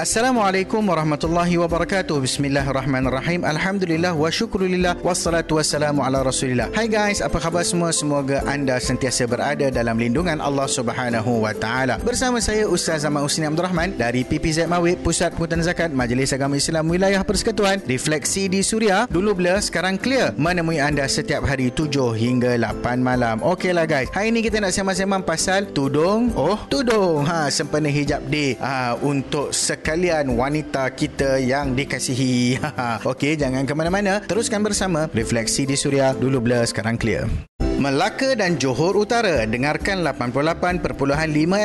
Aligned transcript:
Assalamualaikum 0.00 0.80
warahmatullahi 0.80 1.60
wabarakatuh. 1.60 2.24
Bismillahirrahmanirrahim. 2.24 3.44
Alhamdulillah 3.44 4.16
wa 4.16 4.32
syukrulillah 4.32 4.96
wassalatu 5.04 5.60
wassalamu 5.60 6.00
ala 6.00 6.24
Rasulillah. 6.24 6.72
Hai 6.72 6.88
guys, 6.88 7.20
apa 7.20 7.36
khabar 7.36 7.60
semua? 7.68 7.92
Semoga 7.92 8.40
anda 8.48 8.80
sentiasa 8.80 9.28
berada 9.28 9.68
dalam 9.68 10.00
lindungan 10.00 10.40
Allah 10.40 10.64
Subhanahu 10.72 11.44
wa 11.44 11.52
taala. 11.52 12.00
Bersama 12.00 12.40
saya 12.40 12.64
Ustaz 12.64 13.04
Zaman 13.04 13.20
Usni 13.20 13.44
Abdul 13.44 13.68
Rahman 13.68 13.92
dari 14.00 14.24
PPZ 14.24 14.72
Mawib 14.72 15.04
Pusat 15.04 15.36
Pengutan 15.36 15.60
Zakat 15.60 15.92
Majlis 15.92 16.32
Agama 16.32 16.56
Islam 16.56 16.88
Wilayah 16.88 17.20
Persekutuan. 17.20 17.84
Refleksi 17.84 18.48
di 18.48 18.64
Suria 18.64 19.04
dulu 19.04 19.36
blur 19.36 19.60
sekarang 19.60 20.00
clear. 20.00 20.32
Menemui 20.40 20.80
anda 20.80 21.04
setiap 21.12 21.44
hari 21.44 21.68
7 21.68 22.16
hingga 22.16 22.56
8 22.56 23.04
malam. 23.04 23.44
Okeylah 23.44 23.84
guys. 23.84 24.08
Hari 24.16 24.32
ini 24.32 24.40
kita 24.40 24.64
nak 24.64 24.72
sembang-sembang 24.72 25.28
pasal 25.28 25.68
tudung. 25.76 26.32
Oh, 26.40 26.56
tudung. 26.72 27.28
Ha, 27.28 27.52
sempena 27.52 27.92
hijab 27.92 28.24
day. 28.32 28.56
Ha, 28.64 28.96
untuk 29.04 29.52
sekarang 29.52 29.89
sekalian 29.90 30.38
wanita 30.38 30.86
kita 30.94 31.42
yang 31.42 31.74
dikasihi. 31.74 32.62
Okey, 33.10 33.34
jangan 33.34 33.66
ke 33.66 33.74
mana-mana. 33.74 34.22
Teruskan 34.22 34.62
bersama 34.62 35.10
Refleksi 35.10 35.66
di 35.66 35.74
Suria. 35.74 36.14
Dulu 36.14 36.38
blur, 36.38 36.62
sekarang 36.62 36.94
clear. 36.94 37.26
Melaka 37.80 38.36
dan 38.36 38.60
Johor 38.60 38.92
Utara. 38.92 39.48
Dengarkan 39.48 40.04
88.5 40.04 40.84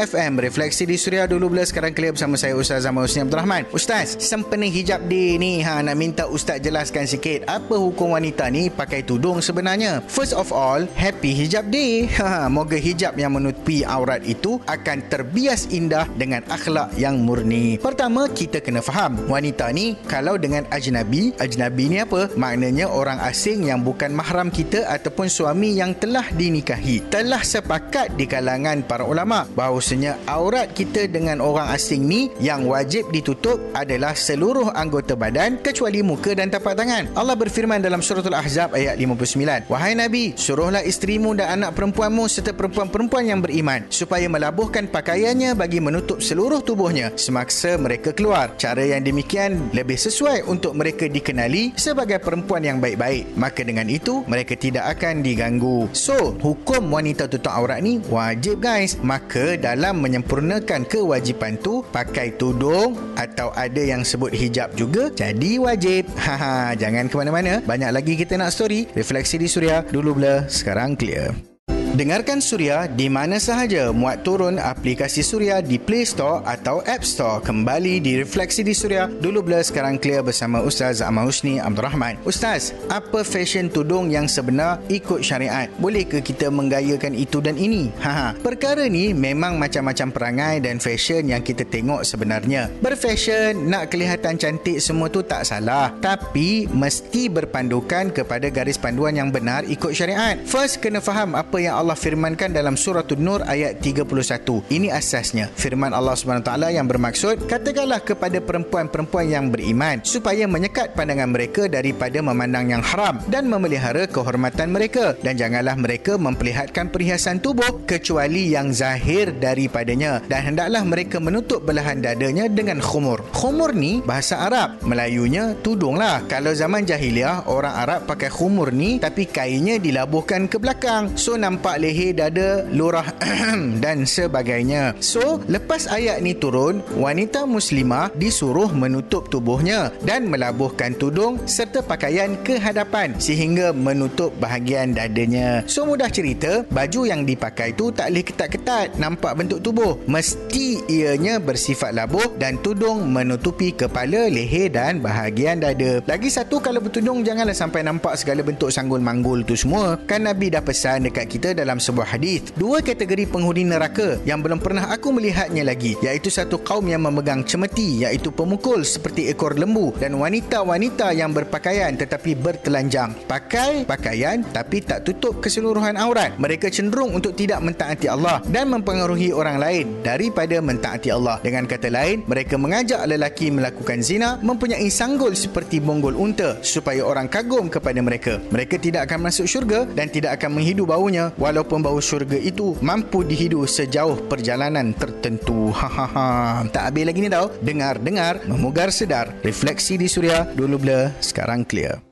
FM 0.07 0.31
refleksi 0.39 0.87
di 0.87 0.95
Suria 0.95 1.27
dulu 1.27 1.51
bila 1.51 1.67
sekarang 1.67 1.91
clear 1.91 2.15
bersama 2.15 2.39
saya 2.39 2.55
Ustaz 2.55 2.87
Zaman 2.87 3.03
Husni 3.03 3.27
Abdul 3.27 3.43
Rahman. 3.43 3.67
Ustaz 3.75 4.15
sempena 4.23 4.63
hijab 4.63 5.11
day 5.11 5.35
ni 5.35 5.59
ha, 5.59 5.83
nak 5.83 5.99
minta 5.99 6.23
Ustaz 6.23 6.63
jelaskan 6.63 7.03
sikit 7.03 7.43
apa 7.51 7.75
hukum 7.75 8.15
wanita 8.15 8.47
ni 8.47 8.71
pakai 8.71 9.03
tudung 9.03 9.43
sebenarnya. 9.43 9.99
First 10.07 10.31
of 10.31 10.55
all 10.55 10.87
happy 10.95 11.35
hijab 11.35 11.67
day. 11.67 12.07
Ha, 12.25 12.47
moga 12.47 12.79
hijab 12.79 13.19
yang 13.19 13.35
menutupi 13.35 13.83
aurat 13.83 14.23
itu 14.23 14.57
akan 14.65 15.11
terbias 15.11 15.67
indah 15.69 16.07
dengan 16.15 16.41
akhlak 16.47 16.95
yang 16.95 17.21
murni. 17.21 17.75
Pertama 17.75 18.31
kita 18.31 18.63
kena 18.63 18.79
faham 18.79 19.19
wanita 19.27 19.67
ni 19.75 19.99
kalau 20.07 20.39
dengan 20.39 20.63
ajnabi 20.71 21.35
ajnabi 21.37 21.91
ni 21.91 21.97
apa? 21.99 22.31
Maknanya 22.39 22.87
orang 22.87 23.19
asing 23.19 23.67
yang 23.67 23.83
bukan 23.83 24.15
mahram 24.15 24.47
kita 24.47 24.87
ataupun 24.87 25.27
suami 25.27 25.75
yang 25.75 25.91
telah 26.05 26.29
dinikahi 26.37 27.01
telah 27.09 27.41
sepakat 27.41 28.13
di 28.13 28.29
kalangan 28.29 28.85
para 28.85 29.01
ulama 29.01 29.49
bahawasanya 29.57 30.21
aurat 30.29 30.69
kita 30.69 31.09
dengan 31.09 31.41
orang 31.41 31.73
asing 31.73 32.05
ni 32.05 32.29
yang 32.37 32.69
wajib 32.69 33.09
ditutup 33.09 33.57
adalah 33.73 34.13
seluruh 34.13 34.69
anggota 34.77 35.17
badan 35.17 35.57
kecuali 35.65 36.05
muka 36.05 36.37
dan 36.37 36.53
tapak 36.53 36.77
tangan. 36.77 37.09
Allah 37.17 37.33
berfirman 37.33 37.81
dalam 37.81 38.05
surah 38.05 38.21
Al-Ahzab 38.21 38.77
ayat 38.77 39.01
59 39.01 39.65
Wahai 39.65 39.97
Nabi 39.97 40.37
suruhlah 40.37 40.85
isterimu 40.85 41.33
dan 41.33 41.57
anak 41.57 41.73
perempuanmu 41.73 42.29
serta 42.29 42.53
perempuan-perempuan 42.53 43.25
yang 43.25 43.41
beriman 43.41 43.89
supaya 43.89 44.29
melabuhkan 44.29 44.85
pakaiannya 44.85 45.57
bagi 45.57 45.81
menutup 45.81 46.21
seluruh 46.21 46.61
tubuhnya 46.61 47.17
semaksa 47.17 47.81
mereka 47.81 48.13
keluar. 48.13 48.53
Cara 48.61 48.85
yang 48.85 49.01
demikian 49.01 49.73
lebih 49.73 49.97
sesuai 49.97 50.45
untuk 50.45 50.77
mereka 50.77 51.09
dikenali 51.09 51.73
sebagai 51.73 52.21
perempuan 52.21 52.61
yang 52.61 52.77
baik-baik. 52.77 53.33
Maka 53.33 53.65
dengan 53.65 53.89
itu 53.89 54.21
mereka 54.29 54.53
tidak 54.53 55.01
akan 55.01 55.25
diganggu 55.25 55.94
So, 55.95 56.35
hukum 56.43 56.91
wanita 56.91 57.31
tutup 57.31 57.55
aurat 57.55 57.79
ni 57.79 58.03
wajib 58.11 58.59
guys. 58.59 58.99
Maka 58.99 59.55
dalam 59.55 60.03
menyempurnakan 60.03 60.83
kewajipan 60.83 61.55
tu, 61.63 61.87
pakai 61.95 62.35
tudung 62.35 62.99
atau 63.15 63.55
ada 63.55 63.79
yang 63.79 64.03
sebut 64.03 64.35
hijab 64.35 64.75
juga 64.75 65.07
jadi 65.15 65.55
wajib. 65.55 66.11
Haha, 66.27 66.75
jangan 66.75 67.07
ke 67.07 67.15
mana-mana. 67.15 67.63
Banyak 67.63 67.95
lagi 67.95 68.19
kita 68.19 68.35
nak 68.35 68.51
story. 68.51 68.91
Refleksi 68.91 69.39
di 69.39 69.47
Suria. 69.47 69.87
Dulu 69.87 70.19
blur, 70.19 70.51
sekarang 70.51 70.99
clear. 70.99 71.54
Dengarkan 71.95 72.43
Suria 72.43 72.91
di 72.91 73.07
mana 73.07 73.39
sahaja 73.39 73.95
muat 73.95 74.27
turun 74.27 74.59
aplikasi 74.59 75.23
Suria 75.23 75.63
di 75.63 75.79
Play 75.79 76.03
Store 76.03 76.43
atau 76.43 76.83
App 76.83 77.07
Store. 77.07 77.39
Kembali 77.39 78.03
di 78.03 78.19
Refleksi 78.19 78.67
di 78.67 78.75
Suria. 78.75 79.07
Dulu 79.07 79.39
bila 79.39 79.63
sekarang 79.63 79.95
clear 79.95 80.19
bersama 80.19 80.59
Ustaz 80.59 80.99
Ahmad 80.99 81.31
Husni 81.31 81.55
Abdul 81.55 81.87
Rahman. 81.87 82.19
Ustaz, 82.27 82.75
apa 82.91 83.23
fashion 83.23 83.71
tudung 83.71 84.11
yang 84.11 84.27
sebenar 84.27 84.83
ikut 84.91 85.23
syariat? 85.23 85.71
Boleh 85.79 86.03
ke 86.03 86.19
kita 86.19 86.51
menggayakan 86.51 87.15
itu 87.15 87.39
dan 87.39 87.55
ini? 87.55 87.87
Haha. 88.03 88.35
Perkara 88.43 88.91
ni 88.91 89.15
memang 89.15 89.55
macam-macam 89.55 90.11
perangai 90.11 90.55
dan 90.59 90.83
fashion 90.83 91.31
yang 91.31 91.39
kita 91.47 91.63
tengok 91.63 92.03
sebenarnya. 92.03 92.75
Berfashion, 92.83 93.71
nak 93.71 93.95
kelihatan 93.95 94.35
cantik 94.35 94.83
semua 94.83 95.07
tu 95.07 95.23
tak 95.23 95.47
salah. 95.47 95.95
Tapi 96.03 96.67
mesti 96.67 97.31
berpandukan 97.31 98.11
kepada 98.11 98.51
garis 98.51 98.75
panduan 98.75 99.15
yang 99.15 99.31
benar 99.31 99.63
ikut 99.63 99.95
syariat. 99.95 100.35
First, 100.43 100.83
kena 100.83 100.99
faham 100.99 101.39
apa 101.39 101.55
yang 101.63 101.84
Allah 101.84 101.84
firmankan 101.93 102.49
dalam 102.49 102.73
surah 102.73 103.05
An-Nur 103.05 103.45
ayat 103.45 103.77
31. 103.77 104.65
Ini 104.73 104.89
asasnya. 104.89 105.53
Firman 105.53 105.93
Allah 105.93 106.17
SWT 106.17 106.49
yang 106.73 106.89
bermaksud, 106.89 107.45
katakanlah 107.45 108.01
kepada 108.01 108.41
perempuan-perempuan 108.41 109.29
yang 109.29 109.53
beriman 109.53 110.01
supaya 110.01 110.49
menyekat 110.49 110.97
pandangan 110.97 111.29
mereka 111.29 111.69
daripada 111.69 112.23
memandang 112.25 112.73
yang 112.73 112.81
haram 112.81 113.21
dan 113.29 113.45
memelihara 113.45 114.07
kehormatan 114.07 114.71
mereka 114.71 115.13
dan 115.21 115.35
janganlah 115.35 115.75
mereka 115.75 116.15
memperlihatkan 116.15 116.89
perhiasan 116.89 117.43
tubuh 117.43 117.83
kecuali 117.83 118.55
yang 118.55 118.71
zahir 118.71 119.35
daripadanya 119.35 120.23
dan 120.31 120.53
hendaklah 120.53 120.81
mereka 120.87 121.19
menutup 121.19 121.61
belahan 121.67 121.99
dadanya 121.99 122.47
dengan 122.47 122.79
khumur. 122.79 123.19
Khumur 123.35 123.75
ni 123.75 123.99
bahasa 123.99 124.47
Arab. 124.47 124.79
Melayunya 124.87 125.51
tudung 125.59 125.99
lah. 125.99 126.23
Kalau 126.31 126.55
zaman 126.55 126.87
jahiliah, 126.87 127.43
orang 127.51 127.75
Arab 127.75 127.99
pakai 128.07 128.31
khumur 128.31 128.71
ni 128.71 129.01
tapi 129.01 129.27
kainnya 129.27 129.75
dilabuhkan 129.75 130.47
ke 130.47 130.55
belakang. 130.55 131.17
So 131.19 131.35
nampak 131.35 131.74
nampak 131.75 131.91
leher 131.91 132.15
dada 132.15 132.49
lurah 132.71 133.07
dan 133.83 134.07
sebagainya. 134.07 134.95
So 135.03 135.43
lepas 135.51 135.91
ayat 135.91 136.23
ni 136.23 136.31
turun 136.31 136.79
wanita 136.95 137.43
muslimah 137.43 138.15
disuruh 138.15 138.71
menutup 138.71 139.27
tubuhnya 139.27 139.91
dan 140.07 140.31
melabuhkan 140.31 140.95
tudung 140.95 141.43
serta 141.43 141.83
pakaian 141.83 142.39
ke 142.47 142.55
hadapan 142.55 143.11
sehingga 143.19 143.75
menutup 143.75 144.31
bahagian 144.39 144.95
dadanya. 144.95 145.67
So 145.67 145.83
mudah 145.83 146.07
cerita 146.07 146.63
baju 146.71 147.01
yang 147.03 147.27
dipakai 147.27 147.75
tu 147.75 147.91
tak 147.91 148.07
boleh 148.11 148.23
ketat-ketat. 148.23 148.95
Nampak 148.95 149.35
bentuk 149.35 149.59
tubuh. 149.59 149.99
Mesti 150.07 150.87
ianya 150.87 151.43
bersifat 151.43 151.91
labuh 151.91 152.39
dan 152.39 152.55
tudung 152.63 153.11
menutupi 153.11 153.75
kepala 153.75 154.31
leher 154.31 154.71
dan 154.71 155.03
bahagian 155.03 155.59
dada. 155.59 155.99
Lagi 156.07 156.31
satu 156.31 156.63
kalau 156.63 156.79
bertudung 156.79 157.27
janganlah 157.27 157.57
sampai 157.57 157.83
nampak 157.83 158.15
segala 158.15 158.47
bentuk 158.47 158.71
sanggul 158.71 159.03
manggul 159.03 159.43
tu 159.43 159.59
semua. 159.59 159.99
Kan 160.07 160.23
Nabi 160.29 160.47
dah 160.53 160.63
pesan 160.63 161.09
dekat 161.09 161.27
kita 161.27 161.49
dalam 161.57 161.64
sebuah 161.73 162.13
hadis. 162.13 162.53
Dua 162.53 162.85
kategori 162.85 163.25
penghuni 163.25 163.65
neraka 163.65 164.21
yang 164.23 164.45
belum 164.45 164.61
pernah 164.61 164.93
aku 164.93 165.09
melihatnya 165.09 165.65
lagi 165.65 165.97
iaitu 166.05 166.29
satu 166.29 166.61
kaum 166.61 166.85
yang 166.85 167.01
memegang 167.01 167.41
cemeti 167.41 168.05
iaitu 168.05 168.29
pemukul 168.29 168.85
seperti 168.85 169.33
ekor 169.33 169.57
lembu 169.57 169.89
dan 169.97 170.13
wanita-wanita 170.13 171.09
yang 171.17 171.33
berpakaian 171.33 171.97
tetapi 171.97 172.37
bertelanjang. 172.37 173.17
Pakai 173.25 173.89
pakaian 173.89 174.45
tapi 174.53 174.85
tak 174.85 175.01
tutup 175.01 175.41
keseluruhan 175.41 175.97
aurat. 175.97 176.37
Mereka 176.37 176.69
cenderung 176.69 177.17
untuk 177.17 177.33
tidak 177.33 177.65
mentaati 177.65 178.05
Allah 178.05 178.45
dan 178.45 178.69
mempengaruhi 178.69 179.33
orang 179.33 179.57
lain 179.57 179.85
daripada 180.05 180.61
mentaati 180.61 181.09
Allah. 181.09 181.41
Dengan 181.41 181.65
kata 181.65 181.89
lain 181.89 182.21
mereka 182.29 182.55
mengajak 182.61 183.01
lelaki 183.09 183.49
melakukan 183.49 184.05
zina 184.05 184.37
mempunyai 184.43 184.87
sanggul 184.93 185.33
seperti 185.33 185.81
bonggol 185.81 186.13
unta 186.13 186.59
supaya 186.61 187.01
orang 187.01 187.31
kagum 187.31 187.71
kepada 187.71 187.97
mereka. 188.03 188.37
Mereka 188.51 188.77
tidak 188.77 189.07
akan 189.09 189.31
masuk 189.31 189.47
syurga 189.47 189.87
dan 189.95 190.11
tidak 190.11 190.37
akan 190.41 190.59
menghidu 190.59 190.83
baunya 190.83 191.31
walaupun 191.45 191.85
bau 191.85 192.01
syurga 192.01 192.41
itu 192.41 192.73
mampu 192.81 193.21
dihidu 193.21 193.69
sejauh 193.69 194.25
perjalanan 194.25 194.97
tertentu. 194.97 195.69
Ha 195.69 195.85
ha 195.85 196.05
ha. 196.09 196.27
Tak 196.65 196.83
habis 196.89 197.05
lagi 197.05 197.21
ni 197.21 197.29
tau. 197.29 197.53
Dengar-dengar, 197.61 198.49
memugar 198.49 198.89
sedar. 198.89 199.37
Refleksi 199.45 200.01
di 200.01 200.09
Suria, 200.09 200.49
dulu 200.57 200.81
blur, 200.81 201.13
sekarang 201.21 201.61
clear. 201.61 202.04